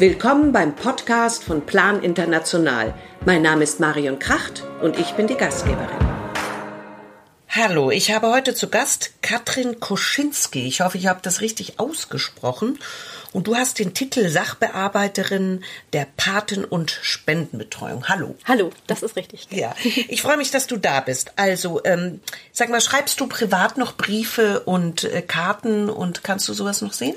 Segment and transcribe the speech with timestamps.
[0.00, 2.94] Willkommen beim Podcast von Plan International.
[3.26, 5.90] Mein Name ist Marion Kracht und ich bin die Gastgeberin.
[7.50, 10.66] Hallo, ich habe heute zu Gast Katrin Koschinski.
[10.66, 12.78] Ich hoffe, ich habe das richtig ausgesprochen.
[13.32, 18.08] Und du hast den Titel Sachbearbeiterin der Paten- und Spendenbetreuung.
[18.08, 18.36] Hallo.
[18.46, 19.48] Hallo, das ist richtig.
[19.50, 21.32] Ja, ich freue mich, dass du da bist.
[21.36, 22.20] Also, ähm,
[22.52, 26.94] sag mal, schreibst du privat noch Briefe und äh, Karten und kannst du sowas noch
[26.94, 27.14] sehen?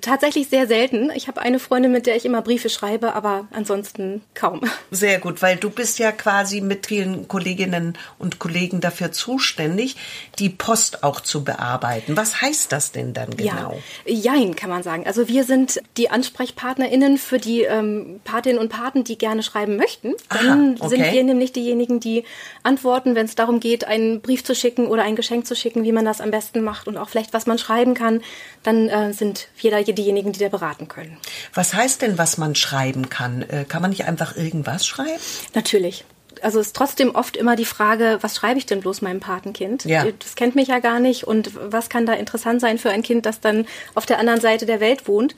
[0.00, 1.10] Tatsächlich sehr selten.
[1.14, 4.60] Ich habe eine Freundin, mit der ich immer Briefe schreibe, aber ansonsten kaum.
[4.90, 9.96] Sehr gut, weil du bist ja quasi mit vielen Kolleginnen und Kollegen dafür zuständig,
[10.38, 12.16] die Post auch zu bearbeiten.
[12.16, 13.78] Was heißt das denn dann genau?
[14.06, 15.06] Ja, Jein, kann man sagen.
[15.06, 20.14] Also wir sind die AnsprechpartnerInnen für die ähm, Patinnen und Paten, die gerne schreiben möchten.
[20.28, 20.88] Dann Aha, okay.
[20.88, 22.24] sind wir nämlich diejenigen, die
[22.62, 25.92] antworten, wenn es darum geht, einen Brief zu schicken oder ein Geschenk zu schicken, wie
[25.92, 28.22] man das am besten macht und auch vielleicht, was man schreiben kann.
[28.62, 31.16] Dann äh, sind wir da diejenigen, die da beraten können.
[31.54, 33.42] Was heißt denn, was man schreiben kann?
[33.42, 35.20] Äh, kann man nicht einfach irgendwas schreiben?
[35.54, 36.04] Natürlich.
[36.42, 39.84] Also es ist trotzdem oft immer die Frage, was schreibe ich denn bloß meinem Patenkind?
[39.84, 40.06] Ja.
[40.18, 43.26] Das kennt mich ja gar nicht und was kann da interessant sein für ein Kind,
[43.26, 45.34] das dann auf der anderen Seite der Welt wohnt?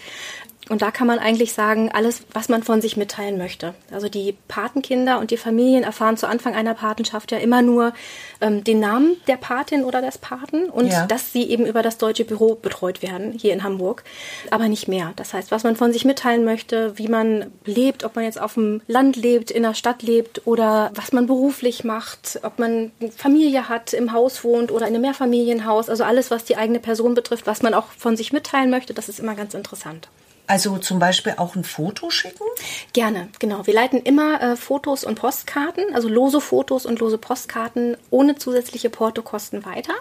[0.69, 3.75] Und da kann man eigentlich sagen, alles, was man von sich mitteilen möchte.
[3.91, 7.93] Also die Patenkinder und die Familien erfahren zu Anfang einer Patenschaft ja immer nur
[8.41, 11.07] ähm, den Namen der Patin oder des Paten und Ja.
[11.07, 14.05] dass sie eben über das deutsche Büro betreut werden, hier in Hamburg,
[14.51, 15.13] aber nicht mehr.
[15.17, 18.55] Das heißt, was man von sich mitteilen möchte, wie man lebt, ob man jetzt auf
[18.55, 23.69] dem Land lebt, in der Stadt lebt oder was man beruflich macht, ob man Familie
[23.69, 25.91] hat, im Haus wohnt oder in einem Mehrfamilienhaus.
[25.91, 29.09] Also alles, was die eigene Person betrifft, was man auch von sich mitteilen möchte, das
[29.09, 30.09] ist immer ganz interessant.
[30.47, 32.45] Also zum Beispiel auch ein Foto schicken?
[32.93, 33.67] Gerne, genau.
[33.67, 38.91] Wir leiten immer äh, Fotos und Postkarten, also lose Fotos und lose Postkarten ohne zusätzliche
[38.91, 39.95] Portokosten weiter.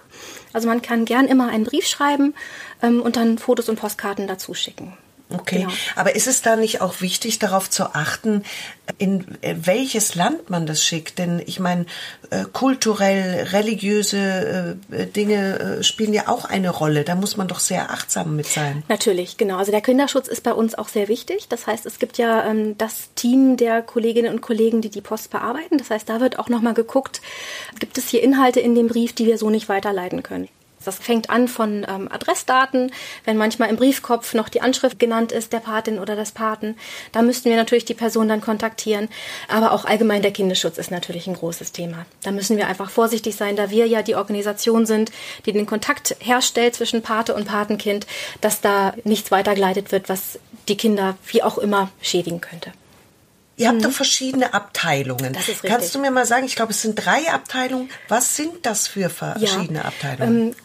[0.51, 2.33] Also man kann gern immer einen Brief schreiben
[2.81, 4.97] ähm, und dann Fotos und Postkarten dazu schicken.
[5.33, 5.71] Okay, Genau.
[5.95, 8.43] aber ist es da nicht auch wichtig, darauf zu achten,
[8.97, 11.17] in äh, welches Land man das schickt?
[11.17, 11.85] Denn ich meine,
[12.29, 17.03] äh, kulturell, religiöse äh, Dinge äh, spielen ja auch eine Rolle.
[17.03, 18.83] Da muss man doch sehr achtsam mit sein.
[18.89, 19.57] Natürlich, genau.
[19.57, 21.47] Also der Kinderschutz ist bei uns auch sehr wichtig.
[21.49, 25.29] Das heißt, es gibt ja ähm, das Team der Kolleginnen und Kollegen, die die Post
[25.31, 25.77] bearbeiten.
[25.77, 27.21] Das heißt, da wird auch nochmal geguckt,
[27.79, 30.47] gibt es hier Inhalte in dem Brief, die wir so nicht weiterleiten können.
[30.85, 32.91] Das fängt an von ähm, Adressdaten,
[33.25, 36.75] wenn manchmal im Briefkopf noch die Anschrift genannt ist, der Patin oder des Paten.
[37.11, 39.09] Da müssten wir natürlich die Person dann kontaktieren.
[39.47, 42.05] Aber auch allgemein der Kinderschutz ist natürlich ein großes Thema.
[42.23, 45.11] Da müssen wir einfach vorsichtig sein, da wir ja die Organisation sind,
[45.45, 48.07] die den Kontakt herstellt zwischen Pate und Patenkind,
[48.41, 52.71] dass da nichts weitergeleitet wird, was die Kinder wie auch immer schädigen könnte.
[53.61, 55.29] Ihr habt doch verschiedene Abteilungen.
[55.29, 55.33] Mhm.
[55.33, 55.69] Das ist richtig.
[55.69, 57.89] Kannst du mir mal sagen, ich glaube, es sind drei Abteilungen.
[58.07, 60.49] Was sind das für verschiedene Abteilungen?
[60.49, 60.55] Ähm,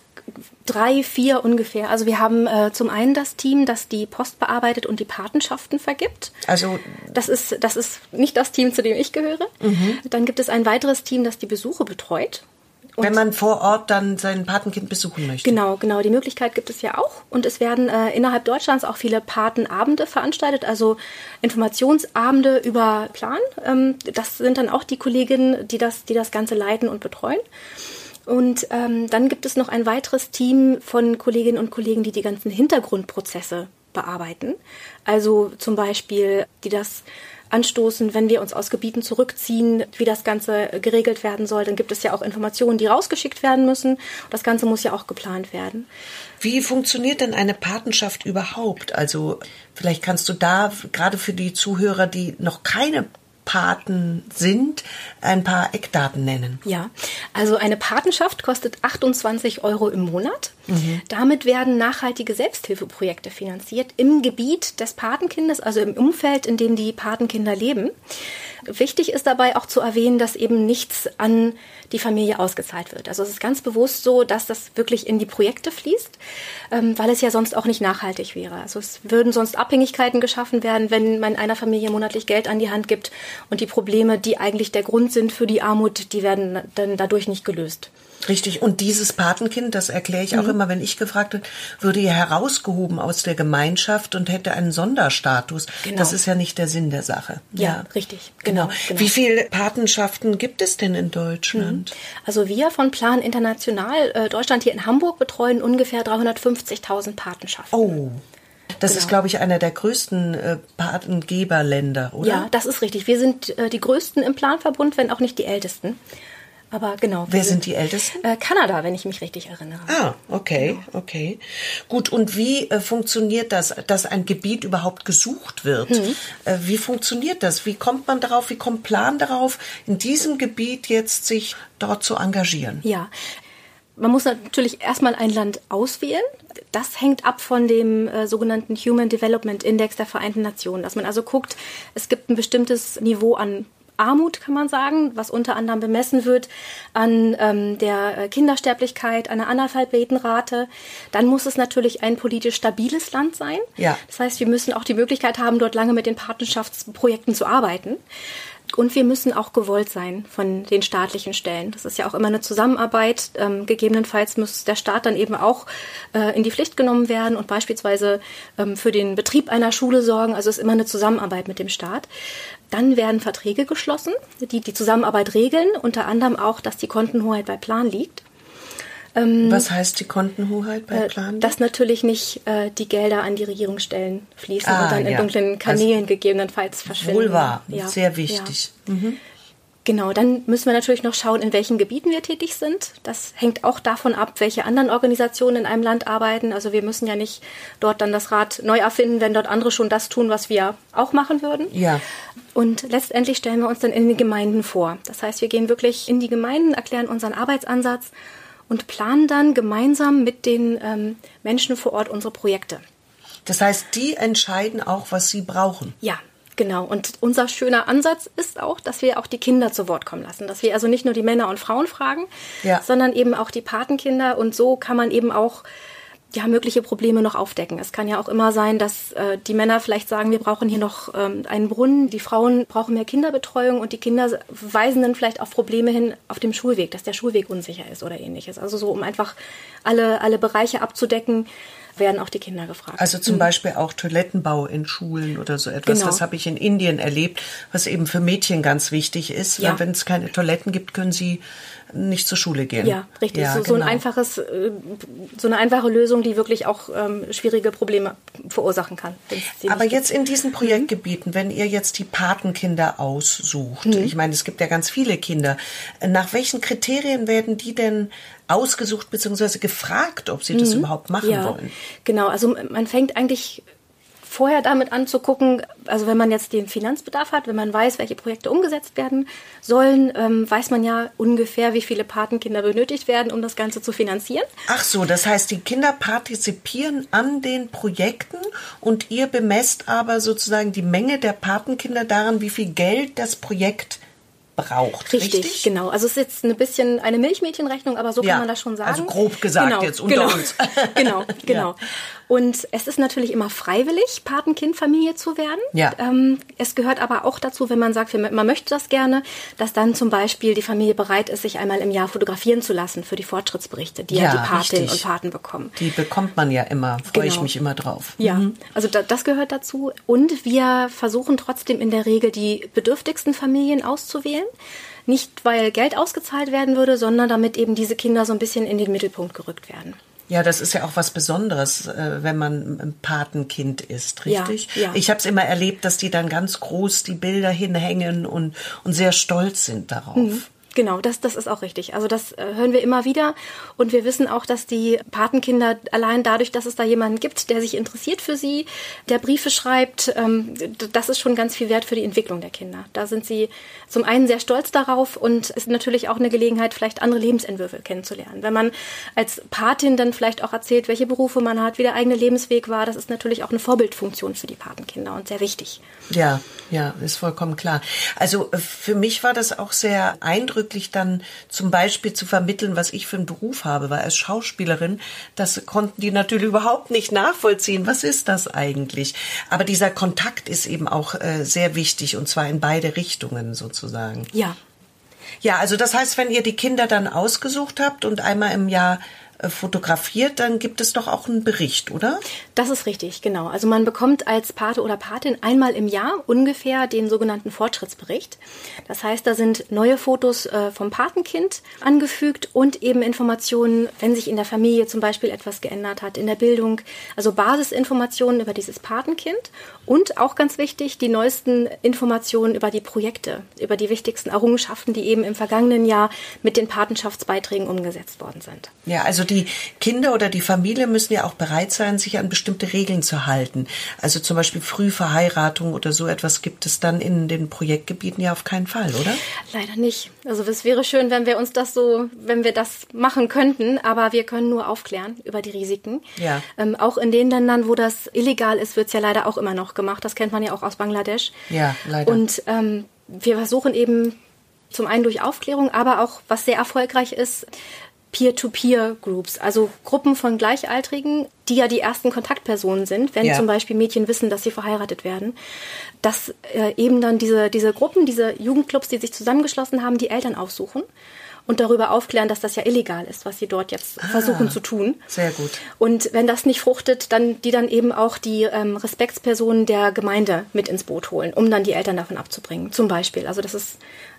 [0.65, 1.91] drei, vier ungefähr.
[1.91, 5.79] Also wir haben äh, zum einen das Team, das die Post bearbeitet und die Patenschaften
[5.79, 6.33] vergibt.
[6.47, 6.79] also
[7.13, 9.47] Das ist, das ist nicht das Team, zu dem ich gehöre.
[9.61, 9.99] Mhm.
[10.11, 12.43] Dann gibt es ein weiteres Team, das die Besuche betreut.
[12.97, 15.49] Und wenn man vor Ort dann sein Patenkind besuchen möchte.
[15.49, 16.01] Genau, genau.
[16.01, 17.23] Die Möglichkeit gibt es ja auch.
[17.29, 20.97] Und es werden äh, innerhalb Deutschlands auch viele Patenabende veranstaltet, also
[21.43, 23.39] Informationsabende über Plan.
[23.65, 27.39] Ähm, das sind dann auch die Kolleginnen, die das, die das Ganze leiten und betreuen.
[28.27, 32.23] Und ähm, dann gibt es noch ein weiteres Team von Kolleginnen und Kollegen, die die
[32.23, 34.55] ganzen Hintergrundprozesse bearbeiten.
[35.05, 37.05] Also zum Beispiel, die das
[37.51, 41.65] anstoßen, wenn wir uns aus Gebieten zurückziehen, wie das Ganze geregelt werden soll.
[41.65, 43.99] Dann gibt es ja auch Informationen, die rausgeschickt werden müssen.
[44.31, 45.87] Das Ganze muss ja auch geplant werden.
[46.41, 48.95] Wie funktioniert denn eine Patenschaft überhaupt?
[48.95, 49.39] Also
[49.75, 53.07] vielleicht kannst du da gerade für die Zuhörer, die noch keine
[53.47, 54.85] Paten sind,
[55.23, 56.59] ein paar Eckdaten nennen.
[56.65, 56.91] Ja,
[57.33, 60.53] also eine Patenschaft kostet 28 Euro im Monat.
[61.09, 66.93] Damit werden nachhaltige Selbsthilfeprojekte finanziert im Gebiet des Patenkindes, also im Umfeld, in dem die
[66.93, 67.91] Patenkinder leben.
[68.65, 71.53] Wichtig ist dabei auch zu erwähnen, dass eben nichts an
[71.93, 73.09] die Familie ausgezahlt wird.
[73.09, 76.19] Also es ist ganz bewusst so, dass das wirklich in die Projekte fließt,
[76.73, 78.57] ähm, weil es ja sonst auch nicht nachhaltig wäre.
[78.57, 82.71] Also es würden sonst Abhängigkeiten geschaffen werden, wenn man einer Familie monatlich Geld an die
[82.71, 83.13] Hand gibt
[83.51, 87.29] und die Probleme, die eigentlich der Grund sind für die Armut, die werden dann dadurch
[87.29, 87.91] nicht gelöst.
[88.31, 88.63] Richtig.
[88.63, 90.51] Und dieses Patenkind, das erkläre ich auch Mhm.
[90.51, 91.47] immer, wenn ich gefragt wird,
[91.81, 95.67] würde ja herausgehoben aus der Gemeinschaft und hätte einen Sonderstatus.
[95.85, 95.99] Genau.
[95.99, 97.41] Das ist ja nicht der Sinn der Sache.
[97.53, 98.33] Ja, richtig.
[98.43, 99.01] Genau, genau.
[99.01, 101.93] Wie viele Patenschaften gibt es denn in Deutschland?
[102.25, 107.79] Also wir von Plan International äh, Deutschland hier in Hamburg betreuen ungefähr 350.000 Patenschaften.
[107.79, 108.11] Oh.
[108.81, 109.01] Das Genau.
[109.01, 112.29] ist, glaube ich, einer der größten äh, Patengeberländer, oder?
[112.29, 113.07] Ja, das ist richtig.
[113.07, 115.99] Wir sind äh, die größten im Planverbund, wenn auch nicht die ältesten.
[116.69, 117.27] Aber genau.
[117.31, 118.25] Wer sind die Ältesten?
[118.25, 119.81] Äh, Kanada, wenn ich mich richtig erinnere.
[119.87, 120.99] Ah, okay, genau.
[120.99, 121.39] okay.
[121.89, 125.91] Gut, und wie äh, funktioniert das, dass ein Gebiet überhaupt gesucht wird?
[125.91, 126.17] Mhm.
[126.45, 127.67] Äh, wie funktioniert das?
[127.67, 128.51] Wie kommt man darauf?
[128.51, 132.81] Wie kommt Plan darauf, in diesem Gebiet jetzt sich dort zu engagieren?
[132.83, 133.09] Ja,
[133.97, 136.23] man muss natürlich erstmal ein Land auswählen.
[136.73, 141.07] Das hängt ab von dem äh, sogenannten Human Development Index der Vereinten Nationen, dass man
[141.07, 141.57] also guckt,
[141.95, 143.67] es gibt ein bestimmtes Niveau an
[143.99, 146.49] Armut, kann man sagen, was unter anderem bemessen wird
[146.93, 150.69] an ähm, der äh, Kindersterblichkeit, an der Analphabetenrate.
[151.13, 153.59] Dann muss es natürlich ein politisch stabiles Land sein.
[153.77, 153.99] Ja.
[154.07, 157.97] Das heißt, wir müssen auch die Möglichkeit haben, dort lange mit den Partnerschaftsprojekten zu arbeiten.
[158.75, 161.71] Und wir müssen auch gewollt sein von den staatlichen Stellen.
[161.71, 163.31] Das ist ja auch immer eine Zusammenarbeit.
[163.37, 165.67] Ähm, gegebenenfalls muss der Staat dann eben auch
[166.13, 168.21] äh, in die Pflicht genommen werden und beispielsweise
[168.59, 170.35] ähm, für den Betrieb einer Schule sorgen.
[170.35, 172.09] Also es ist immer eine Zusammenarbeit mit dem Staat.
[172.71, 177.57] Dann werden Verträge geschlossen, die die Zusammenarbeit regeln, unter anderem auch, dass die Kontenhoheit bei
[177.57, 178.26] Plan liegt.
[179.17, 181.41] Ähm, Was heißt die Kontenhoheit bei äh, Plan?
[181.41, 185.19] Dass natürlich nicht äh, die Gelder an die Regierungsstellen fließen ah, und dann in ja.
[185.19, 187.21] dunklen Kanälen also, gegebenenfalls verschwinden.
[187.21, 187.89] Wohl wahr, ja.
[187.89, 188.73] sehr wichtig.
[188.87, 188.95] Ja.
[188.95, 189.17] Mhm.
[189.87, 192.91] Genau, dann müssen wir natürlich noch schauen, in welchen Gebieten wir tätig sind.
[193.05, 196.53] Das hängt auch davon ab, welche anderen Organisationen in einem Land arbeiten.
[196.53, 197.41] Also wir müssen ja nicht
[197.79, 201.13] dort dann das Rad neu erfinden, wenn dort andere schon das tun, was wir auch
[201.13, 201.69] machen würden.
[201.71, 202.01] Ja.
[202.53, 204.99] Und letztendlich stellen wir uns dann in den Gemeinden vor.
[205.07, 208.11] Das heißt, wir gehen wirklich in die Gemeinden, erklären unseren Arbeitsansatz
[208.69, 212.81] und planen dann gemeinsam mit den ähm, Menschen vor Ort unsere Projekte.
[213.45, 215.95] Das heißt, die entscheiden auch, was sie brauchen.
[216.01, 216.19] Ja,
[216.57, 220.23] Genau, und unser schöner Ansatz ist auch, dass wir auch die Kinder zu Wort kommen
[220.23, 220.47] lassen.
[220.47, 222.25] Dass wir also nicht nur die Männer und Frauen fragen,
[222.63, 222.81] ja.
[222.83, 224.39] sondern eben auch die Patenkinder.
[224.39, 225.65] Und so kann man eben auch
[226.35, 227.79] ja, mögliche Probleme noch aufdecken.
[227.79, 230.79] Es kann ja auch immer sein, dass äh, die Männer vielleicht sagen, wir brauchen hier
[230.79, 235.41] noch ähm, einen Brunnen, die Frauen brauchen mehr Kinderbetreuung und die Kinder weisen dann vielleicht
[235.41, 238.59] auf Probleme hin auf dem Schulweg, dass der Schulweg unsicher ist oder ähnliches.
[238.59, 239.35] Also so, um einfach
[239.85, 241.47] alle, alle Bereiche abzudecken,
[241.99, 243.01] werden auch die Kinder gefragt.
[243.01, 243.41] Also zum mhm.
[243.41, 245.99] Beispiel auch Toilettenbau in Schulen oder so etwas.
[245.99, 246.11] Genau.
[246.11, 247.41] Das habe ich in Indien erlebt,
[247.73, 249.59] was eben für Mädchen ganz wichtig ist.
[249.59, 249.79] Ja.
[249.79, 251.41] Wenn es keine Toiletten gibt, können sie
[251.93, 252.87] nicht zur Schule gehen.
[252.87, 253.43] Ja, richtig.
[253.43, 253.69] Ja, so, genau.
[253.69, 253.93] so, ein genau.
[253.93, 254.71] einfaches, äh,
[255.39, 258.17] so eine einfache Lösung, die wirklich auch ähm, schwierige Probleme
[258.49, 259.15] verursachen kann.
[259.69, 264.05] Aber jetzt in diesen Projektgebieten, wenn ihr jetzt die Patenkinder aussucht, mhm.
[264.05, 265.57] ich meine, es gibt ja ganz viele Kinder,
[266.07, 268.11] nach welchen Kriterien werden die denn
[268.49, 269.59] ausgesucht bzw.
[269.59, 270.59] gefragt, ob sie mhm.
[270.59, 271.71] das überhaupt machen ja, wollen?
[272.05, 273.63] Genau, also man fängt eigentlich
[274.37, 278.51] vorher damit anzugucken, also wenn man jetzt den Finanzbedarf hat, wenn man weiß, welche Projekte
[278.51, 279.29] umgesetzt werden
[279.63, 283.93] sollen, ähm, weiß man ja ungefähr, wie viele Patenkinder benötigt werden, um das Ganze zu
[283.93, 284.45] finanzieren.
[284.69, 288.37] Ach so, das heißt, die Kinder partizipieren an den Projekten
[288.83, 294.01] und ihr bemesst aber sozusagen die Menge der Patenkinder daran, wie viel Geld das Projekt
[294.57, 295.13] braucht.
[295.13, 295.89] Richtig, richtig, genau.
[295.91, 298.77] Also es ist jetzt ein bisschen eine Milchmädchenrechnung, aber so ja, kann man das schon
[298.77, 298.91] sagen.
[298.91, 300.55] Also grob gesagt genau, jetzt unter genau, uns.
[300.95, 301.71] genau, genau.
[301.71, 301.77] Ja.
[302.29, 305.61] Und es ist natürlich immer freiwillig, Patenkindfamilie zu werden.
[305.73, 305.93] Ja.
[305.99, 309.23] Ähm, es gehört aber auch dazu, wenn man sagt, man möchte das gerne,
[309.59, 313.05] dass dann zum Beispiel die Familie bereit ist, sich einmal im Jahr fotografieren zu lassen
[313.05, 315.71] für die Fortschrittsberichte, die ja, ja die Patinnen und Paten bekommen.
[315.79, 317.35] Die bekommt man ja immer, freue genau.
[317.35, 318.15] ich mich immer drauf.
[318.19, 318.55] Ja, mhm.
[318.75, 319.93] also da, das gehört dazu.
[320.07, 324.47] Und wir versuchen trotzdem in der Regel die bedürftigsten Familien auszuwählen.
[325.09, 328.79] Nicht, weil Geld ausgezahlt werden würde, sondern damit eben diese Kinder so ein bisschen in
[328.79, 329.95] den Mittelpunkt gerückt werden.
[330.29, 334.69] Ja, das ist ja auch was Besonderes, äh, wenn man ein Patenkind ist, richtig?
[334.75, 334.91] Ja, ja.
[334.95, 338.93] Ich habe es immer erlebt, dass die dann ganz groß die Bilder hinhängen und, und
[338.93, 340.17] sehr stolz sind darauf.
[340.17, 340.43] Mhm.
[340.77, 341.95] Genau, das, das ist auch richtig.
[341.95, 343.35] Also das äh, hören wir immer wieder.
[343.79, 347.63] Und wir wissen auch, dass die Patenkinder allein dadurch, dass es da jemanden gibt, der
[347.63, 348.67] sich interessiert für sie,
[349.09, 350.53] der Briefe schreibt, ähm,
[350.93, 352.85] das ist schon ganz viel wert für die Entwicklung der Kinder.
[352.93, 353.49] Da sind sie
[353.89, 358.43] zum einen sehr stolz darauf und ist natürlich auch eine Gelegenheit, vielleicht andere Lebensentwürfe kennenzulernen.
[358.43, 358.71] Wenn man
[359.15, 362.85] als Patin dann vielleicht auch erzählt, welche Berufe man hat, wie der eigene Lebensweg war,
[362.85, 365.81] das ist natürlich auch eine Vorbildfunktion für die Patenkinder und sehr wichtig.
[366.11, 366.41] Ja,
[366.71, 367.81] ja, ist vollkommen klar.
[368.17, 372.93] Also äh, für mich war das auch sehr eindrücklich, dann zum Beispiel zu vermitteln, was
[372.93, 375.01] ich für einen Beruf habe, weil als Schauspielerin,
[375.35, 377.87] das konnten die natürlich überhaupt nicht nachvollziehen.
[377.87, 379.15] Was ist das eigentlich?
[379.51, 384.27] Aber dieser Kontakt ist eben auch äh, sehr wichtig und zwar in beide Richtungen sozusagen.
[384.33, 384.57] Ja.
[385.41, 389.01] Ja, also das heißt, wenn ihr die Kinder dann ausgesucht habt und einmal im Jahr
[389.49, 392.19] fotografiert, dann gibt es doch auch einen Bericht, oder?
[392.55, 393.49] Das ist richtig, genau.
[393.49, 398.39] Also man bekommt als Pate oder Patin einmal im Jahr ungefähr den sogenannten Fortschrittsbericht.
[398.89, 404.29] Das heißt, da sind neue Fotos äh, vom Patenkind angefügt und eben Informationen, wenn sich
[404.29, 406.81] in der Familie zum Beispiel etwas geändert hat, in der Bildung,
[407.15, 409.51] also Basisinformationen über dieses Patenkind
[409.85, 415.05] und auch ganz wichtig, die neuesten Informationen über die Projekte, über die wichtigsten Errungenschaften, die
[415.05, 416.11] eben im vergangenen Jahr
[416.43, 418.71] mit den Patenschaftsbeiträgen umgesetzt worden sind.
[418.87, 419.47] Ja, also die
[419.81, 423.67] Kinder oder die Familie müssen ja auch bereit sein, sich an bestimmte Regeln zu halten.
[424.01, 428.45] Also zum Beispiel Frühverheiratung oder so etwas gibt es dann in den Projektgebieten ja auf
[428.45, 429.13] keinen Fall, oder?
[429.53, 430.11] Leider nicht.
[430.25, 434.13] Also es wäre schön, wenn wir uns das so, wenn wir das machen könnten, aber
[434.13, 436.03] wir können nur aufklären über die Risiken.
[436.17, 436.43] Ja.
[436.57, 439.55] Ähm, auch in den Ländern, wo das illegal ist, wird es ja leider auch immer
[439.55, 440.05] noch gemacht.
[440.05, 441.33] Das kennt man ja auch aus Bangladesch.
[441.51, 442.11] Ja, leider.
[442.11, 444.15] Und ähm, wir versuchen eben
[444.71, 447.47] zum einen durch Aufklärung, aber auch, was sehr erfolgreich ist,
[448.17, 453.35] Peer-to-Peer-Groups, also Gruppen von Gleichaltrigen, die ja die ersten Kontaktpersonen sind, wenn ja.
[453.35, 455.37] zum Beispiel Mädchen wissen, dass sie verheiratet werden,
[456.01, 460.35] dass äh, eben dann diese, diese Gruppen, diese Jugendclubs, die sich zusammengeschlossen haben, die Eltern
[460.35, 460.83] aufsuchen
[461.47, 464.61] und darüber aufklären, dass das ja illegal ist, was sie dort jetzt ah, versuchen zu
[464.61, 464.95] tun.
[465.07, 465.51] Sehr gut.
[465.79, 470.47] Und wenn das nicht fruchtet, dann die dann eben auch die ähm, Respektspersonen der Gemeinde
[470.55, 473.27] mit ins Boot holen, um dann die Eltern davon abzubringen, zum Beispiel.
[473.27, 473.77] Also das ist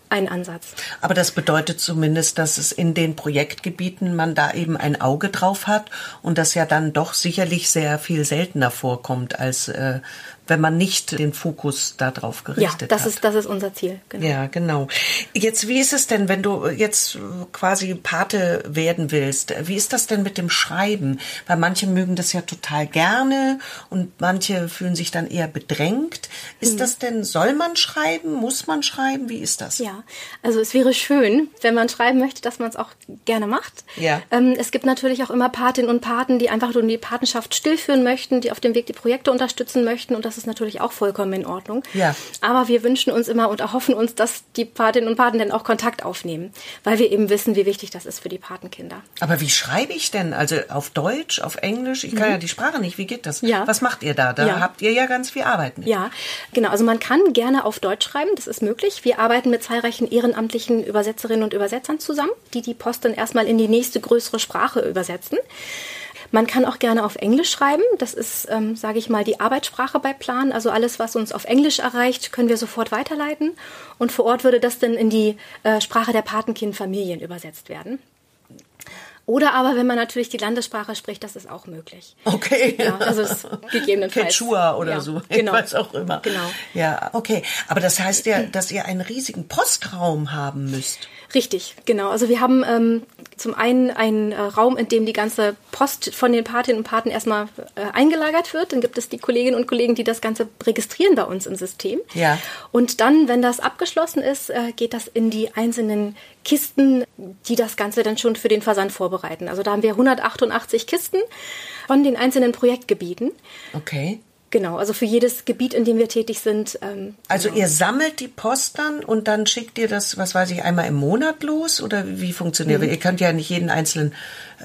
[0.09, 0.67] ein Ansatz.
[1.01, 5.67] Aber das bedeutet zumindest, dass es in den Projektgebieten man da eben ein Auge drauf
[5.67, 5.89] hat
[6.21, 9.99] und das ja dann doch sicherlich sehr viel seltener vorkommt, als äh,
[10.48, 13.08] wenn man nicht den Fokus darauf gerichtet ja, das hat.
[13.08, 14.00] Ist, das ist unser Ziel.
[14.10, 14.25] Genau.
[14.25, 14.88] Ja, genau.
[15.34, 17.18] Jetzt, wie ist es denn, wenn du jetzt
[17.54, 19.54] quasi Pate werden willst?
[19.68, 21.20] Wie ist das denn mit dem Schreiben?
[21.46, 26.30] Weil manche mögen das ja total gerne und manche fühlen sich dann eher bedrängt.
[26.60, 26.77] Ist mhm.
[26.77, 28.34] das denn, soll man schreiben?
[28.34, 29.30] Muss man schreiben?
[29.30, 29.77] Wie ist das?
[29.77, 30.04] Ja,
[30.44, 32.89] also es wäre schön, wenn man schreiben möchte, dass man es auch
[33.25, 33.84] gerne macht.
[33.96, 34.22] Ja.
[34.32, 38.04] Ähm, es gibt natürlich auch immer Patinnen und Paten, die einfach nur die Patenschaft stillführen
[38.04, 41.34] möchten, die auf dem Weg die Projekte unterstützen möchten und das ist natürlich auch vollkommen
[41.34, 41.84] in Ordnung.
[41.94, 42.15] Ja.
[42.41, 45.63] Aber wir wünschen uns immer und erhoffen uns, dass die Patinnen und Paten dann auch
[45.63, 46.51] Kontakt aufnehmen,
[46.84, 49.01] weil wir eben wissen, wie wichtig das ist für die Patenkinder.
[49.20, 50.34] Aber wie schreibe ich denn?
[50.34, 52.03] Also auf Deutsch, auf Englisch?
[52.03, 52.34] Ich kann mhm.
[52.34, 52.98] ja die Sprache nicht.
[52.98, 53.41] Wie geht das?
[53.41, 53.67] Ja.
[53.67, 54.34] Was macht ihr da?
[54.34, 54.60] Da ja.
[54.60, 55.88] habt ihr ja ganz viel Arbeit mit.
[55.88, 56.10] Ja,
[56.53, 56.70] genau.
[56.70, 58.32] Also man kann gerne auf Deutsch schreiben.
[58.36, 59.03] Das ist möglich.
[59.03, 63.58] Wir arbeiten mit zahlreichen ehrenamtlichen Übersetzerinnen und Übersetzern zusammen, die die Post dann erstmal in
[63.58, 65.38] die nächste größere Sprache übersetzen.
[66.31, 67.84] Man kann auch gerne auf Englisch schreiben.
[68.00, 70.51] Das ist, ähm, sage ich mal, die Arbeitssprache bei Plan.
[70.51, 73.57] Also alles, was uns auf Englisch erreicht, können wir sofort weiterleiten.
[73.98, 78.00] Und vor Ort würde das dann in die äh, Sprache der Patenkindfamilien übersetzt werden.
[79.27, 82.15] Oder aber, wenn man natürlich die Landessprache spricht, das ist auch möglich.
[82.24, 82.75] Okay.
[82.79, 84.38] Ja, also es gegebenenfalls.
[84.38, 85.22] Quechua oder ja, so.
[85.29, 85.51] Genau.
[85.51, 86.22] Was auch immer.
[86.22, 86.50] Genau.
[86.74, 87.43] Ja, okay.
[87.67, 91.10] Aber das heißt ja, dass ihr einen riesigen Postraum haben müsst.
[91.34, 92.10] Richtig, genau.
[92.10, 93.03] Also wir haben ähm,
[93.36, 97.10] zum einen einen äh, Raum, in dem die ganze Post von den Patinnen und Paten
[97.10, 98.74] erstmal äh, eingelagert wird.
[98.74, 102.00] Dann gibt es die Kolleginnen und Kollegen, die das Ganze registrieren bei uns im System.
[102.13, 102.38] Ja.
[102.72, 107.03] Und dann, wenn das abgeschlossen ist, äh, geht das in die einzelnen Kisten,
[107.48, 109.50] die das Ganze dann schon für den Versand vorbereiten.
[109.50, 111.19] Also da haben wir 188 Kisten
[111.88, 113.31] von den einzelnen Projektgebieten.
[113.74, 114.19] Okay.
[114.50, 116.80] Genau, also für jedes Gebiet, in dem wir tätig sind.
[116.82, 117.62] Ähm, also genau.
[117.62, 120.94] ihr sammelt die Post dann und dann schickt ihr das, was weiß ich, einmal im
[120.94, 122.82] Monat los oder wie funktioniert?
[122.82, 122.89] Mhm.
[122.89, 124.13] Ihr könnt ja nicht jeden einzelnen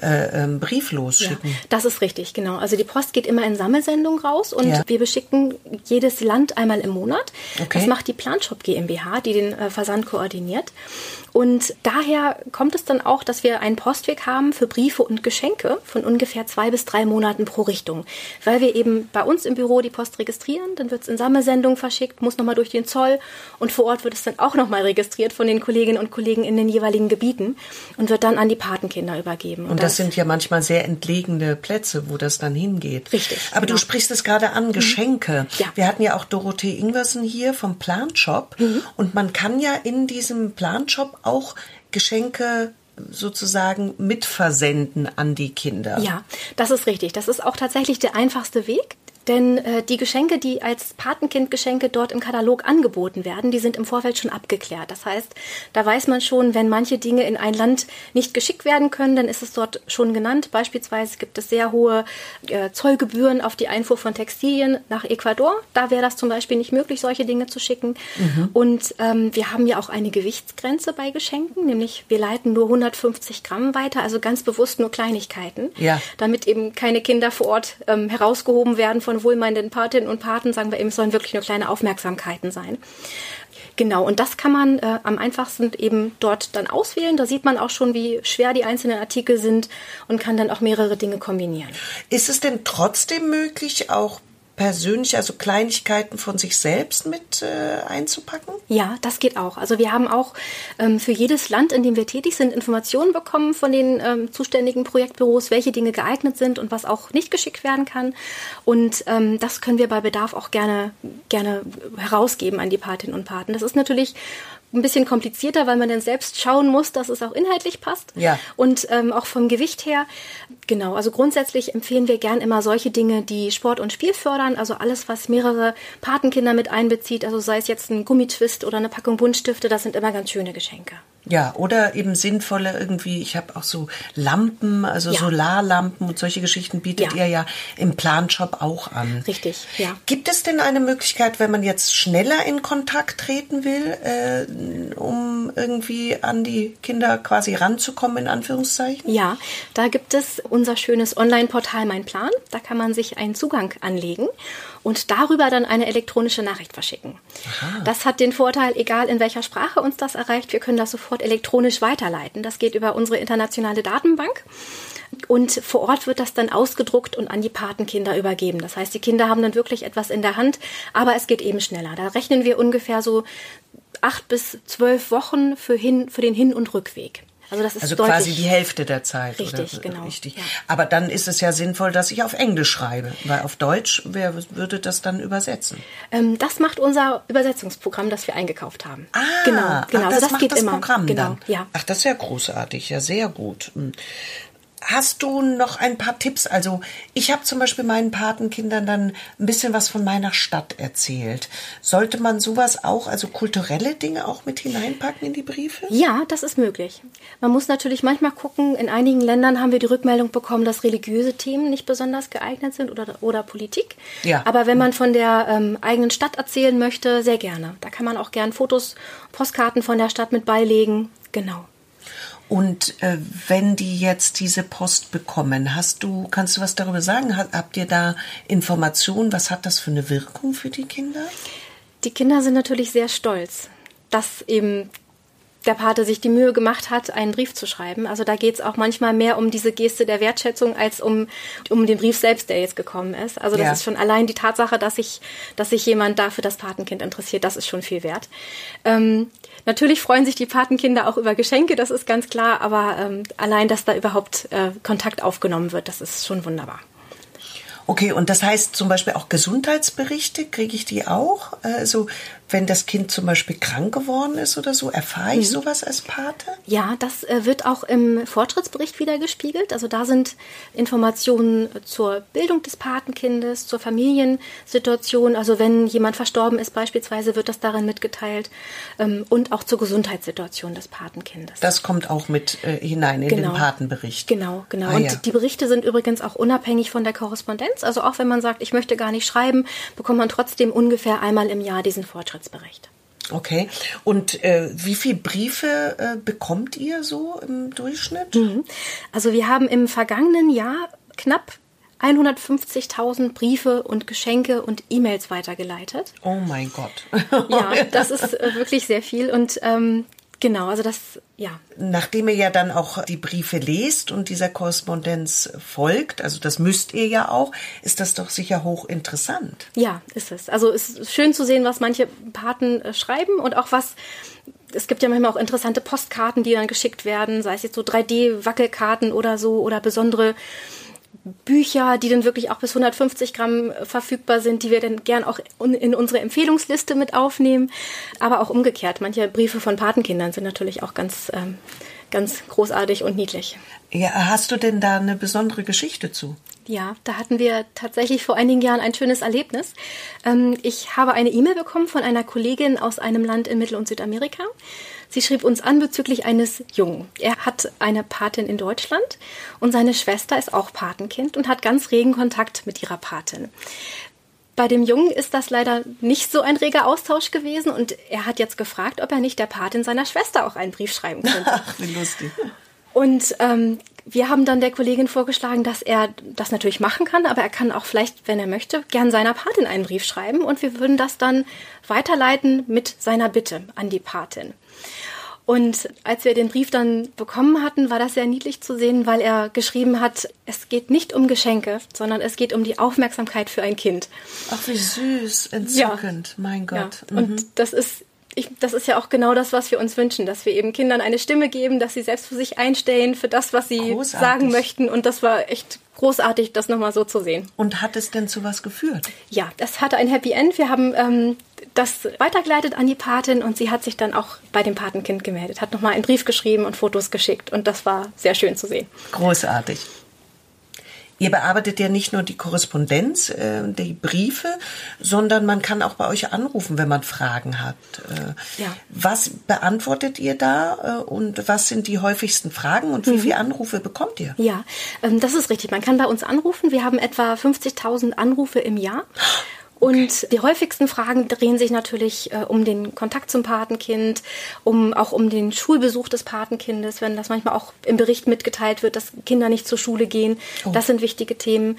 [0.01, 1.49] äh, ähm, Brief losschicken.
[1.49, 2.57] Ja, das ist richtig, genau.
[2.57, 4.83] Also die Post geht immer in Sammelsendung raus und ja.
[4.87, 7.31] wir beschicken jedes Land einmal im Monat.
[7.61, 7.79] Okay.
[7.79, 10.71] Das macht die Planshop GmbH, die den äh, Versand koordiniert.
[11.33, 15.79] Und daher kommt es dann auch, dass wir einen Postweg haben für Briefe und Geschenke
[15.83, 18.05] von ungefähr zwei bis drei Monaten pro Richtung.
[18.43, 21.75] Weil wir eben bei uns im Büro die Post registrieren, dann wird es in Sammelsendung
[21.75, 23.19] verschickt, muss nochmal durch den Zoll
[23.57, 26.55] und vor Ort wird es dann auch nochmal registriert von den Kolleginnen und Kollegen in
[26.55, 27.55] den jeweiligen Gebieten
[27.97, 29.65] und wird dann an die Patenkinder übergeben.
[29.65, 33.11] Und, und das, das, sind ja manchmal sehr entlegene Plätze, wo das dann hingeht.
[33.13, 33.39] Richtig.
[33.51, 33.75] Aber genau.
[33.75, 34.71] du sprichst es gerade an, mhm.
[34.73, 35.47] Geschenke.
[35.57, 35.67] Ja.
[35.75, 38.81] Wir hatten ja auch Dorothee Ingwersen hier vom Planshop mhm.
[38.97, 41.55] und man kann ja in diesem Planshop auch
[41.91, 42.73] Geschenke
[43.09, 45.99] sozusagen mitversenden an die Kinder.
[45.99, 46.23] Ja,
[46.55, 47.13] das ist richtig.
[47.13, 48.97] Das ist auch tatsächlich der einfachste Weg.
[49.27, 53.85] Denn äh, die Geschenke, die als Patenkindgeschenke dort im Katalog angeboten werden, die sind im
[53.85, 54.91] Vorfeld schon abgeklärt.
[54.91, 55.33] Das heißt,
[55.71, 59.27] da weiß man schon, wenn manche Dinge in ein Land nicht geschickt werden können, dann
[59.27, 60.49] ist es dort schon genannt.
[60.51, 62.05] Beispielsweise gibt es sehr hohe
[62.47, 65.55] äh, Zollgebühren auf die Einfuhr von Textilien nach Ecuador.
[65.73, 67.95] Da wäre das zum Beispiel nicht möglich, solche Dinge zu schicken.
[68.17, 68.49] Mhm.
[68.53, 73.43] Und ähm, wir haben ja auch eine Gewichtsgrenze bei Geschenken, nämlich wir leiten nur 150
[73.43, 76.01] Gramm weiter, also ganz bewusst nur Kleinigkeiten, ja.
[76.17, 80.53] damit eben keine Kinder vor Ort ähm, herausgehoben werden von von wohlmeinenden Patinnen und Paten
[80.53, 82.77] sagen wir eben, es sollen wirklich nur kleine Aufmerksamkeiten sein.
[83.75, 87.17] Genau, und das kann man äh, am einfachsten eben dort dann auswählen.
[87.17, 89.69] Da sieht man auch schon, wie schwer die einzelnen Artikel sind
[90.07, 91.69] und kann dann auch mehrere Dinge kombinieren.
[92.09, 94.19] Ist es denn trotzdem möglich, auch
[94.63, 98.53] persönlich, also Kleinigkeiten von sich selbst mit äh, einzupacken?
[98.69, 99.57] Ja, das geht auch.
[99.57, 100.33] Also wir haben auch
[100.79, 104.85] ähm, für jedes Land, in dem wir tätig sind, Informationen bekommen von den ähm, zuständigen
[104.85, 108.15] Projektbüros, welche Dinge geeignet sind und was auch nicht geschickt werden kann.
[108.63, 110.91] Und ähm, das können wir bei Bedarf auch gerne,
[111.27, 111.63] gerne
[111.97, 113.51] herausgeben an die Patinnen und Paten.
[113.51, 114.15] Das ist natürlich
[114.73, 118.13] ein bisschen komplizierter, weil man dann selbst schauen muss, dass es auch inhaltlich passt.
[118.15, 118.39] Ja.
[118.55, 120.05] Und ähm, auch vom Gewicht her.
[120.67, 124.55] Genau, also grundsätzlich empfehlen wir gern immer solche Dinge, die Sport und Spiel fördern.
[124.55, 127.23] Also alles, was mehrere Patenkinder mit einbezieht.
[127.23, 130.53] Also sei es jetzt ein Gummitwist oder eine Packung Buntstifte, das sind immer ganz schöne
[130.53, 130.95] Geschenke.
[131.25, 135.19] Ja, oder eben sinnvolle irgendwie, ich habe auch so Lampen, also ja.
[135.19, 137.23] Solarlampen und solche Geschichten bietet ja.
[137.23, 137.45] ihr ja
[137.77, 139.23] im Planshop auch an.
[139.25, 139.95] Richtig, ja.
[140.05, 145.51] Gibt es denn eine Möglichkeit, wenn man jetzt schneller in Kontakt treten will, äh, um
[145.55, 149.09] irgendwie an die Kinder quasi ranzukommen, in Anführungszeichen?
[149.11, 149.37] Ja,
[149.73, 152.31] da gibt es unser schönes Online-Portal Mein Plan.
[152.51, 154.27] Da kann man sich einen Zugang anlegen
[154.83, 157.17] und darüber dann eine elektronische Nachricht verschicken.
[157.47, 157.81] Aha.
[157.83, 161.21] Das hat den Vorteil, egal in welcher Sprache uns das erreicht, wir können das sofort
[161.21, 162.43] elektronisch weiterleiten.
[162.43, 164.43] Das geht über unsere internationale Datenbank.
[165.27, 168.59] Und vor Ort wird das dann ausgedruckt und an die Patenkinder übergeben.
[168.59, 170.59] Das heißt, die Kinder haben dann wirklich etwas in der Hand,
[170.91, 171.93] aber es geht eben schneller.
[171.95, 173.23] Da rechnen wir ungefähr so
[174.01, 177.23] acht bis zwölf Wochen für, hin, für den Hin- und Rückweg.
[177.53, 179.37] Also das ist also quasi die Hälfte der Zeit.
[179.37, 179.81] Richtig, oder?
[179.81, 180.05] genau.
[180.05, 180.35] Richtig.
[180.35, 180.41] Ja.
[180.67, 184.33] Aber dann ist es ja sinnvoll, dass ich auf Englisch schreibe, weil auf Deutsch, wer
[184.49, 185.77] würde das dann übersetzen?
[186.11, 189.05] Ähm, das macht unser Übersetzungsprogramm, das wir eingekauft haben.
[189.11, 189.75] Ah, genau, genau.
[189.75, 190.71] Ach, das, also das macht geht das immer.
[190.71, 191.39] Programm genau, dann.
[191.45, 191.67] Ja.
[191.73, 193.71] Ach, das ist ja großartig, ja sehr gut.
[194.85, 196.47] Hast du noch ein paar Tipps?
[196.47, 196.81] Also
[197.13, 201.49] ich habe zum Beispiel meinen Patenkindern dann ein bisschen was von meiner Stadt erzählt.
[201.81, 205.85] Sollte man sowas auch, also kulturelle Dinge auch mit hineinpacken in die Briefe?
[205.89, 207.01] Ja, das ist möglich.
[207.39, 211.33] Man muss natürlich manchmal gucken, in einigen Ländern haben wir die Rückmeldung bekommen, dass religiöse
[211.33, 213.95] Themen nicht besonders geeignet sind oder, oder Politik.
[214.23, 214.41] Ja.
[214.45, 217.75] Aber wenn man von der ähm, eigenen Stadt erzählen möchte, sehr gerne.
[217.81, 218.95] Da kann man auch gern Fotos,
[219.31, 221.09] Postkarten von der Stadt mit beilegen.
[221.31, 221.65] Genau.
[222.53, 223.17] Und äh,
[223.47, 227.35] wenn die jetzt diese Post bekommen, hast du, kannst du was darüber sagen?
[227.35, 228.15] Habt ihr da
[228.47, 229.33] Informationen?
[229.33, 231.25] Was hat das für eine Wirkung für die Kinder?
[232.03, 233.69] Die Kinder sind natürlich sehr stolz,
[234.11, 234.91] dass eben
[235.65, 238.05] der Pate sich die Mühe gemacht hat, einen Brief zu schreiben.
[238.07, 241.27] Also da geht es auch manchmal mehr um diese Geste der Wertschätzung als um,
[241.69, 243.39] um den Brief selbst, der jetzt gekommen ist.
[243.39, 243.71] Also das ja.
[243.73, 245.21] ist schon allein die Tatsache, dass sich,
[245.55, 248.29] dass sich jemand da für das Patenkind interessiert, das ist schon viel wert.
[248.83, 249.31] Ähm,
[249.65, 253.67] natürlich freuen sich die Patenkinder auch über Geschenke, das ist ganz klar, aber ähm, allein,
[253.67, 256.79] dass da überhaupt äh, Kontakt aufgenommen wird, das ist schon wunderbar.
[257.85, 261.53] Okay, und das heißt zum Beispiel auch Gesundheitsberichte, kriege ich die auch?
[261.63, 262.07] Also
[262.53, 265.53] wenn das Kind zum Beispiel krank geworden ist oder so, erfahre ich mhm.
[265.53, 266.45] sowas als Pate?
[266.65, 269.73] Ja, das äh, wird auch im Fortschrittsbericht wieder gespiegelt.
[269.73, 270.35] Also da sind
[270.73, 275.35] Informationen zur Bildung des Patenkindes, zur Familiensituation.
[275.35, 278.51] Also wenn jemand verstorben ist beispielsweise, wird das darin mitgeteilt.
[278.99, 281.59] Ähm, und auch zur Gesundheitssituation des Patenkindes.
[281.59, 283.49] Das kommt auch mit äh, hinein in genau.
[283.49, 284.27] den Patenbericht.
[284.27, 284.89] Genau, genau.
[284.89, 285.15] Ah, und ja.
[285.15, 287.83] die Berichte sind übrigens auch unabhängig von der Korrespondenz.
[287.83, 291.47] Also auch wenn man sagt, ich möchte gar nicht schreiben, bekommt man trotzdem ungefähr einmal
[291.47, 292.42] im Jahr diesen Fortschrittsbericht.
[292.43, 292.89] Aufenthaltsbericht.
[293.31, 293.69] Okay.
[294.03, 298.35] Und äh, wie viele Briefe äh, bekommt ihr so im Durchschnitt?
[298.35, 298.65] Mhm.
[299.11, 301.53] Also wir haben im vergangenen Jahr knapp
[302.01, 306.13] 150.000 Briefe und Geschenke und E-Mails weitergeleitet.
[306.21, 306.91] Oh mein Gott.
[307.49, 309.31] ja, das ist äh, wirklich sehr viel.
[309.31, 310.05] Und ähm,
[310.43, 311.51] Genau, also das, ja.
[311.77, 316.93] Nachdem ihr ja dann auch die Briefe lest und dieser Korrespondenz folgt, also das müsst
[316.93, 319.67] ihr ja auch, ist das doch sicher hochinteressant.
[319.77, 320.49] Ja, ist es.
[320.49, 323.95] Also es ist schön zu sehen, was manche Paten äh, schreiben und auch was
[324.73, 327.81] es gibt ja manchmal auch interessante Postkarten, die dann geschickt werden, sei es jetzt so
[327.81, 330.35] 3D-Wackelkarten oder so oder besondere
[331.45, 335.39] Bücher, die dann wirklich auch bis 150 Gramm verfügbar sind, die wir dann gern auch
[335.59, 337.71] in unsere Empfehlungsliste mit aufnehmen.
[338.19, 338.99] Aber auch umgekehrt.
[338.99, 341.57] Manche Briefe von Patenkindern sind natürlich auch ganz, ähm,
[342.11, 343.57] ganz großartig und niedlich.
[343.91, 346.35] Ja, hast du denn da eine besondere Geschichte zu?
[346.65, 349.73] Ja, da hatten wir tatsächlich vor einigen Jahren ein schönes Erlebnis.
[350.25, 353.87] Ähm, ich habe eine E-Mail bekommen von einer Kollegin aus einem Land in Mittel- und
[353.87, 354.43] Südamerika.
[355.13, 357.07] Sie schrieb uns an bezüglich eines Jungen.
[357.19, 359.19] Er hat eine Patin in Deutschland
[359.59, 363.49] und seine Schwester ist auch Patenkind und hat ganz regen Kontakt mit ihrer Patin.
[364.55, 368.39] Bei dem Jungen ist das leider nicht so ein reger Austausch gewesen und er hat
[368.39, 371.45] jetzt gefragt, ob er nicht der Patin seiner Schwester auch einen Brief schreiben könnte.
[371.45, 372.31] Ach, wie lustig.
[372.93, 377.43] Und ähm, wir haben dann der Kollegin vorgeschlagen, dass er das natürlich machen kann, aber
[377.43, 380.79] er kann auch vielleicht, wenn er möchte, gern seiner Patin einen Brief schreiben und wir
[380.79, 381.45] würden das dann
[381.87, 384.53] weiterleiten mit seiner Bitte an die Patin.
[385.45, 389.19] Und als wir den Brief dann bekommen hatten, war das sehr niedlich zu sehen, weil
[389.19, 393.61] er geschrieben hat, es geht nicht um Geschenke, sondern es geht um die Aufmerksamkeit für
[393.61, 394.07] ein Kind.
[394.51, 396.33] Ach, wie süß, entzückend, ja.
[396.37, 397.03] mein Gott.
[397.11, 397.17] Ja.
[397.17, 397.45] Und mhm.
[397.55, 400.53] das ist ich, das ist ja auch genau das, was wir uns wünschen, dass wir
[400.53, 403.91] eben Kindern eine Stimme geben, dass sie selbst für sich einstellen, für das, was sie
[403.91, 404.19] großartig.
[404.19, 404.89] sagen möchten.
[404.89, 407.47] Und das war echt großartig, das nochmal so zu sehen.
[407.55, 409.07] Und hat es denn zu was geführt?
[409.29, 410.57] Ja, das hatte ein Happy End.
[410.57, 411.37] Wir haben ähm,
[411.73, 415.61] das weitergeleitet an die Patin und sie hat sich dann auch bei dem Patenkind gemeldet,
[415.61, 417.51] hat nochmal einen Brief geschrieben und Fotos geschickt.
[417.51, 418.87] Und das war sehr schön zu sehen.
[419.11, 419.79] Großartig.
[421.19, 424.49] Ihr bearbeitet ja nicht nur die Korrespondenz, äh, die Briefe,
[424.99, 427.75] sondern man kann auch bei euch anrufen, wenn man Fragen hat.
[428.09, 428.75] Äh, ja.
[428.89, 433.19] Was beantwortet ihr da äh, und was sind die häufigsten Fragen und wie mhm.
[433.19, 434.33] viele Anrufe bekommt ihr?
[434.37, 434.65] Ja,
[435.01, 435.71] ähm, das ist richtig.
[435.71, 436.71] Man kann bei uns anrufen.
[436.71, 439.03] Wir haben etwa 50.000 Anrufe im Jahr.
[439.83, 444.23] Und die häufigsten Fragen drehen sich natürlich äh, um den Kontakt zum Patenkind,
[444.63, 448.95] um auch um den Schulbesuch des Patenkindes, wenn das manchmal auch im Bericht mitgeteilt wird,
[448.95, 450.39] dass Kinder nicht zur Schule gehen.
[450.63, 450.69] Oh.
[450.71, 451.77] Das sind wichtige Themen.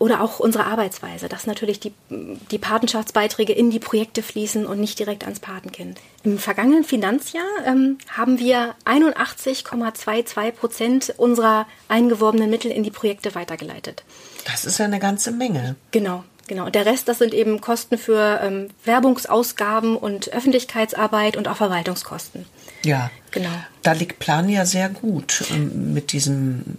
[0.00, 4.98] Oder auch unsere Arbeitsweise, dass natürlich die, die Patenschaftsbeiträge in die Projekte fließen und nicht
[4.98, 6.00] direkt ans Patenkind.
[6.24, 14.02] Im vergangenen Finanzjahr ähm, haben wir 81,22 Prozent unserer eingeworbenen Mittel in die Projekte weitergeleitet.
[14.44, 15.76] Das ist ja eine ganze Menge.
[15.92, 16.24] Genau.
[16.46, 16.68] Genau.
[16.68, 22.44] Der Rest, das sind eben Kosten für ähm, Werbungsausgaben und Öffentlichkeitsarbeit und auch Verwaltungskosten.
[22.84, 23.10] Ja.
[23.30, 23.48] Genau.
[23.82, 26.76] Da liegt Plan ja sehr gut ähm, mit diesem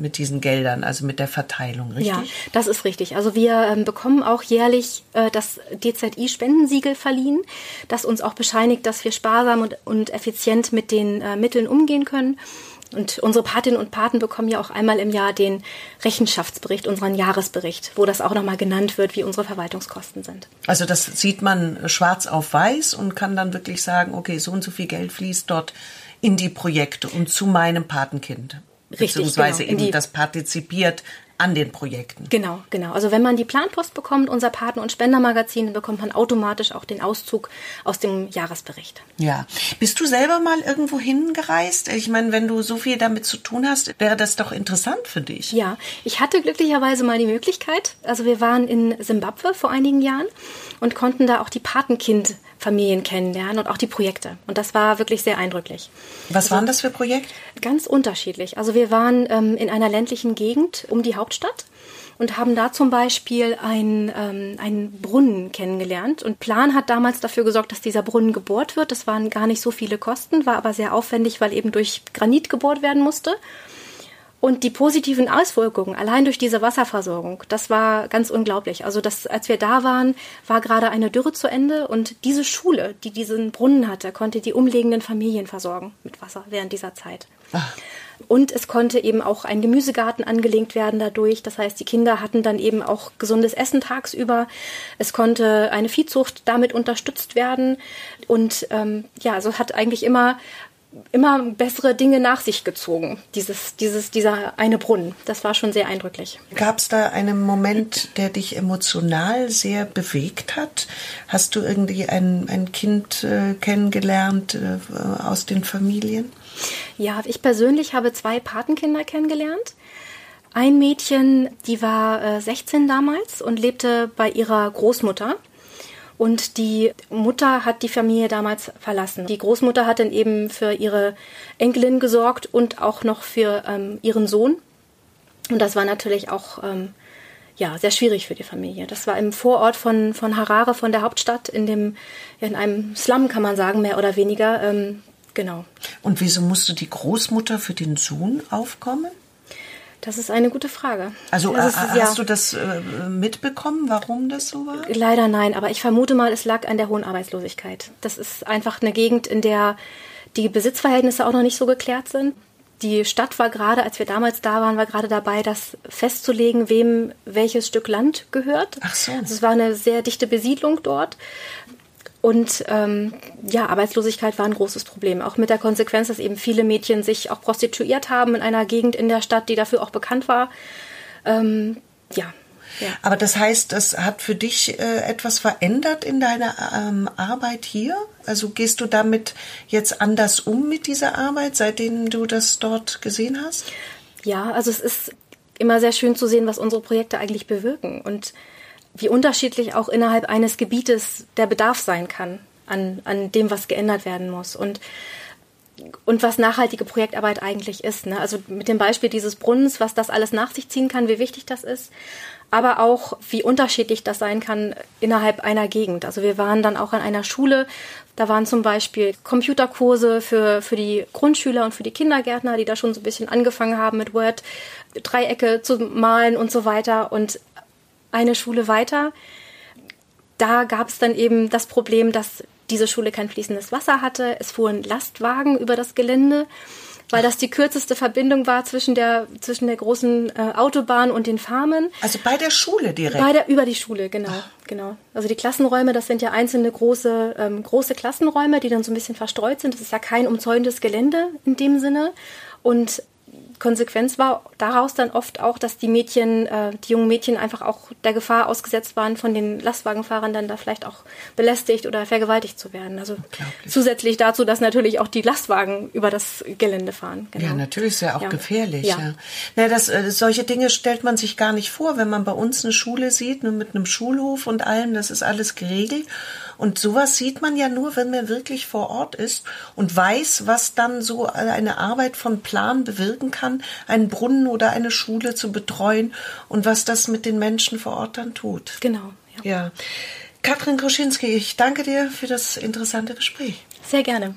[0.00, 2.06] mit diesen Geldern, also mit der Verteilung, richtig?
[2.06, 3.16] Ja, das ist richtig.
[3.16, 7.42] Also wir ähm, bekommen auch jährlich äh, das DZI-Spendensiegel verliehen,
[7.88, 12.04] das uns auch bescheinigt, dass wir sparsam und, und effizient mit den äh, Mitteln umgehen
[12.04, 12.38] können.
[12.92, 15.62] Und unsere Patinnen und Paten bekommen ja auch einmal im Jahr den
[16.04, 20.48] Rechenschaftsbericht, unseren Jahresbericht, wo das auch nochmal genannt wird, wie unsere Verwaltungskosten sind.
[20.66, 24.64] Also das sieht man schwarz auf weiß und kann dann wirklich sagen, okay, so und
[24.64, 25.72] so viel Geld fließt dort
[26.20, 28.60] in die Projekte und zu meinem Patenkind.
[28.90, 31.04] Richtig, beziehungsweise genau, eben das partizipiert
[31.40, 32.26] an den Projekten.
[32.28, 32.92] Genau, genau.
[32.92, 36.84] Also wenn man die Planpost bekommt, unser Paten- und Spendermagazin, dann bekommt man automatisch auch
[36.84, 37.48] den Auszug
[37.84, 39.02] aus dem Jahresbericht.
[39.16, 39.46] Ja.
[39.78, 41.88] Bist du selber mal irgendwo hingereist?
[41.88, 45.22] Ich meine, wenn du so viel damit zu tun hast, wäre das doch interessant für
[45.22, 45.52] dich.
[45.52, 47.96] Ja, ich hatte glücklicherweise mal die Möglichkeit.
[48.02, 50.26] Also wir waren in Simbabwe vor einigen Jahren
[50.80, 54.36] und konnten da auch die Patenkind Familien kennenlernen und auch die Projekte.
[54.46, 55.88] Und das war wirklich sehr eindrücklich.
[56.28, 57.32] Was also, waren das für Projekte?
[57.62, 58.58] Ganz unterschiedlich.
[58.58, 61.29] Also wir waren ähm, in einer ländlichen Gegend um die Hauptstadt
[62.20, 66.22] und haben da zum Beispiel einen, ähm, einen Brunnen kennengelernt.
[66.22, 68.92] Und Plan hat damals dafür gesorgt, dass dieser Brunnen gebohrt wird.
[68.92, 72.50] Das waren gar nicht so viele Kosten, war aber sehr aufwendig, weil eben durch Granit
[72.50, 73.36] gebohrt werden musste.
[74.38, 78.84] Und die positiven Auswirkungen allein durch diese Wasserversorgung, das war ganz unglaublich.
[78.84, 80.14] Also das, als wir da waren,
[80.46, 84.52] war gerade eine Dürre zu Ende und diese Schule, die diesen Brunnen hatte, konnte die
[84.52, 87.26] umliegenden Familien versorgen mit Wasser während dieser Zeit.
[87.52, 87.76] Ach.
[88.28, 91.42] Und es konnte eben auch ein Gemüsegarten angelegt werden dadurch.
[91.42, 94.46] Das heißt, die Kinder hatten dann eben auch gesundes Essen tagsüber.
[94.98, 97.76] Es konnte eine Viehzucht damit unterstützt werden.
[98.26, 100.38] Und ähm, ja, also hat eigentlich immer
[101.12, 103.18] immer bessere Dinge nach sich gezogen.
[103.34, 105.14] Dieses, dieses, dieser eine Brunnen.
[105.24, 106.40] Das war schon sehr eindrücklich.
[106.54, 110.88] Gab es da einen Moment, der dich emotional sehr bewegt hat?
[111.28, 116.32] Hast du irgendwie ein, ein Kind äh, kennengelernt äh, aus den Familien?
[116.98, 119.74] Ja, ich persönlich habe zwei Patenkinder kennengelernt.
[120.52, 125.36] Ein Mädchen, die war äh, 16 damals und lebte bei ihrer Großmutter.
[126.18, 129.26] Und die Mutter hat die Familie damals verlassen.
[129.26, 131.16] Die Großmutter hat dann eben für ihre
[131.56, 134.56] Enkelin gesorgt und auch noch für ähm, ihren Sohn.
[135.50, 136.92] Und das war natürlich auch ähm,
[137.56, 138.86] ja, sehr schwierig für die Familie.
[138.86, 141.96] Das war im Vorort von, von Harare, von der Hauptstadt, in, dem,
[142.40, 144.62] in einem Slum, kann man sagen, mehr oder weniger.
[144.62, 145.02] Ähm,
[145.34, 145.64] genau.
[146.02, 149.10] Und wieso musste die Großmutter für den Sohn aufkommen?
[150.00, 151.12] Das ist eine gute Frage.
[151.30, 154.88] Also ist, hast ja, du das äh, mitbekommen, warum das so war?
[154.88, 157.90] Leider nein, aber ich vermute mal, es lag an der hohen Arbeitslosigkeit.
[158.00, 159.76] Das ist einfach eine Gegend, in der
[160.36, 162.34] die Besitzverhältnisse auch noch nicht so geklärt sind.
[162.82, 167.12] Die Stadt war gerade, als wir damals da waren, war gerade dabei, das festzulegen, wem
[167.26, 168.78] welches Stück Land gehört.
[168.80, 169.12] Ach so.
[169.12, 171.18] Also es war eine sehr dichte Besiedlung dort.
[172.20, 175.22] Und ähm, ja, Arbeitslosigkeit war ein großes Problem.
[175.22, 178.94] Auch mit der Konsequenz, dass eben viele Mädchen sich auch prostituiert haben in einer Gegend
[178.94, 180.50] in der Stadt, die dafür auch bekannt war.
[181.24, 181.78] Ähm,
[182.14, 182.32] ja.
[182.78, 182.88] Ja.
[183.02, 187.96] Aber das heißt, das hat für dich äh, etwas verändert in deiner ähm, Arbeit hier?
[188.26, 189.34] Also gehst du damit
[189.68, 193.64] jetzt anders um mit dieser Arbeit, seitdem du das dort gesehen hast?
[194.24, 195.12] Ja, also es ist
[195.58, 198.32] immer sehr schön zu sehen, was unsere Projekte eigentlich bewirken und
[198.94, 204.04] wie unterschiedlich auch innerhalb eines Gebietes der Bedarf sein kann an, an dem, was geändert
[204.04, 204.56] werden muss.
[204.56, 204.80] Und
[206.04, 208.06] und was nachhaltige Projektarbeit eigentlich ist.
[208.06, 208.20] Ne?
[208.20, 211.46] Also mit dem Beispiel dieses Brunnens, was das alles nach sich ziehen kann, wie wichtig
[211.46, 211.90] das ist,
[212.50, 216.04] aber auch wie unterschiedlich das sein kann innerhalb einer Gegend.
[216.04, 217.66] Also wir waren dann auch an einer Schule,
[218.16, 222.76] da waren zum Beispiel Computerkurse für, für die Grundschüler und für die Kindergärtner, die da
[222.76, 224.42] schon so ein bisschen angefangen haben mit Word,
[225.02, 227.12] Dreiecke zu malen und so weiter.
[227.12, 227.40] Und
[228.12, 229.12] eine Schule weiter,
[230.38, 234.36] da gab es dann eben das Problem, dass diese Schule kein fließendes Wasser hatte.
[234.40, 236.46] Es fuhren Lastwagen über das Gelände,
[237.10, 241.38] weil das die kürzeste Verbindung war zwischen der, zwischen der großen äh, Autobahn und den
[241.38, 241.90] Farmen.
[242.00, 243.22] Also bei der Schule direkt?
[243.22, 244.32] Bei der, über die Schule, genau,
[244.66, 244.96] genau.
[245.12, 248.94] Also die Klassenräume, das sind ja einzelne große, ähm, große Klassenräume, die dann so ein
[248.94, 249.74] bisschen verstreut sind.
[249.74, 252.12] Das ist ja kein umzäuntes Gelände in dem Sinne.
[252.62, 253.02] Und
[253.60, 257.92] Konsequenz war daraus dann oft auch, dass die Mädchen, äh, die jungen Mädchen einfach auch
[258.02, 261.04] der Gefahr ausgesetzt waren, von den Lastwagenfahrern dann da vielleicht auch
[261.36, 262.98] belästigt oder vergewaltigt zu werden.
[262.98, 263.16] Also
[263.68, 267.28] zusätzlich dazu, dass natürlich auch die Lastwagen über das Gelände fahren.
[267.30, 267.46] Genau.
[267.46, 268.28] Ja, natürlich ist ja auch ja.
[268.28, 268.86] gefährlich.
[268.86, 268.98] Ja.
[268.98, 269.14] ja.
[269.56, 272.64] Na, das, äh, solche Dinge stellt man sich gar nicht vor, wenn man bei uns
[272.64, 276.06] eine Schule sieht, nur mit einem Schulhof und allem, das ist alles geregelt.
[276.60, 279.44] Und sowas sieht man ja nur, wenn man wirklich vor Ort ist
[279.76, 284.90] und weiß, was dann so eine Arbeit von Plan bewirken kann, einen Brunnen oder eine
[284.90, 286.12] Schule zu betreuen
[286.50, 288.72] und was das mit den Menschen vor Ort dann tut.
[288.80, 289.14] Genau.
[289.42, 289.50] Ja.
[289.50, 289.70] ja.
[290.42, 293.64] Katrin Kroschinski, ich danke dir für das interessante Gespräch.
[293.82, 294.34] Sehr gerne.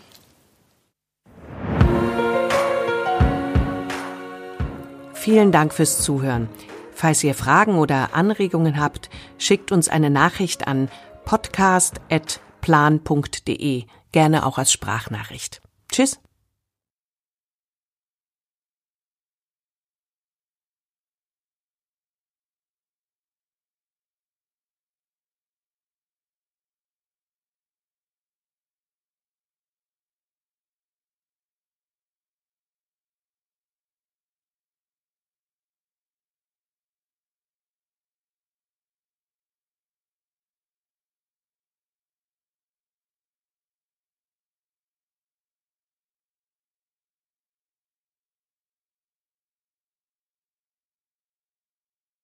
[5.14, 6.48] Vielen Dank fürs Zuhören.
[6.94, 10.88] Falls ihr Fragen oder Anregungen habt, schickt uns eine Nachricht an
[11.26, 15.62] podcast.plan.de, gerne auch als Sprachnachricht.
[15.92, 16.20] Tschüss.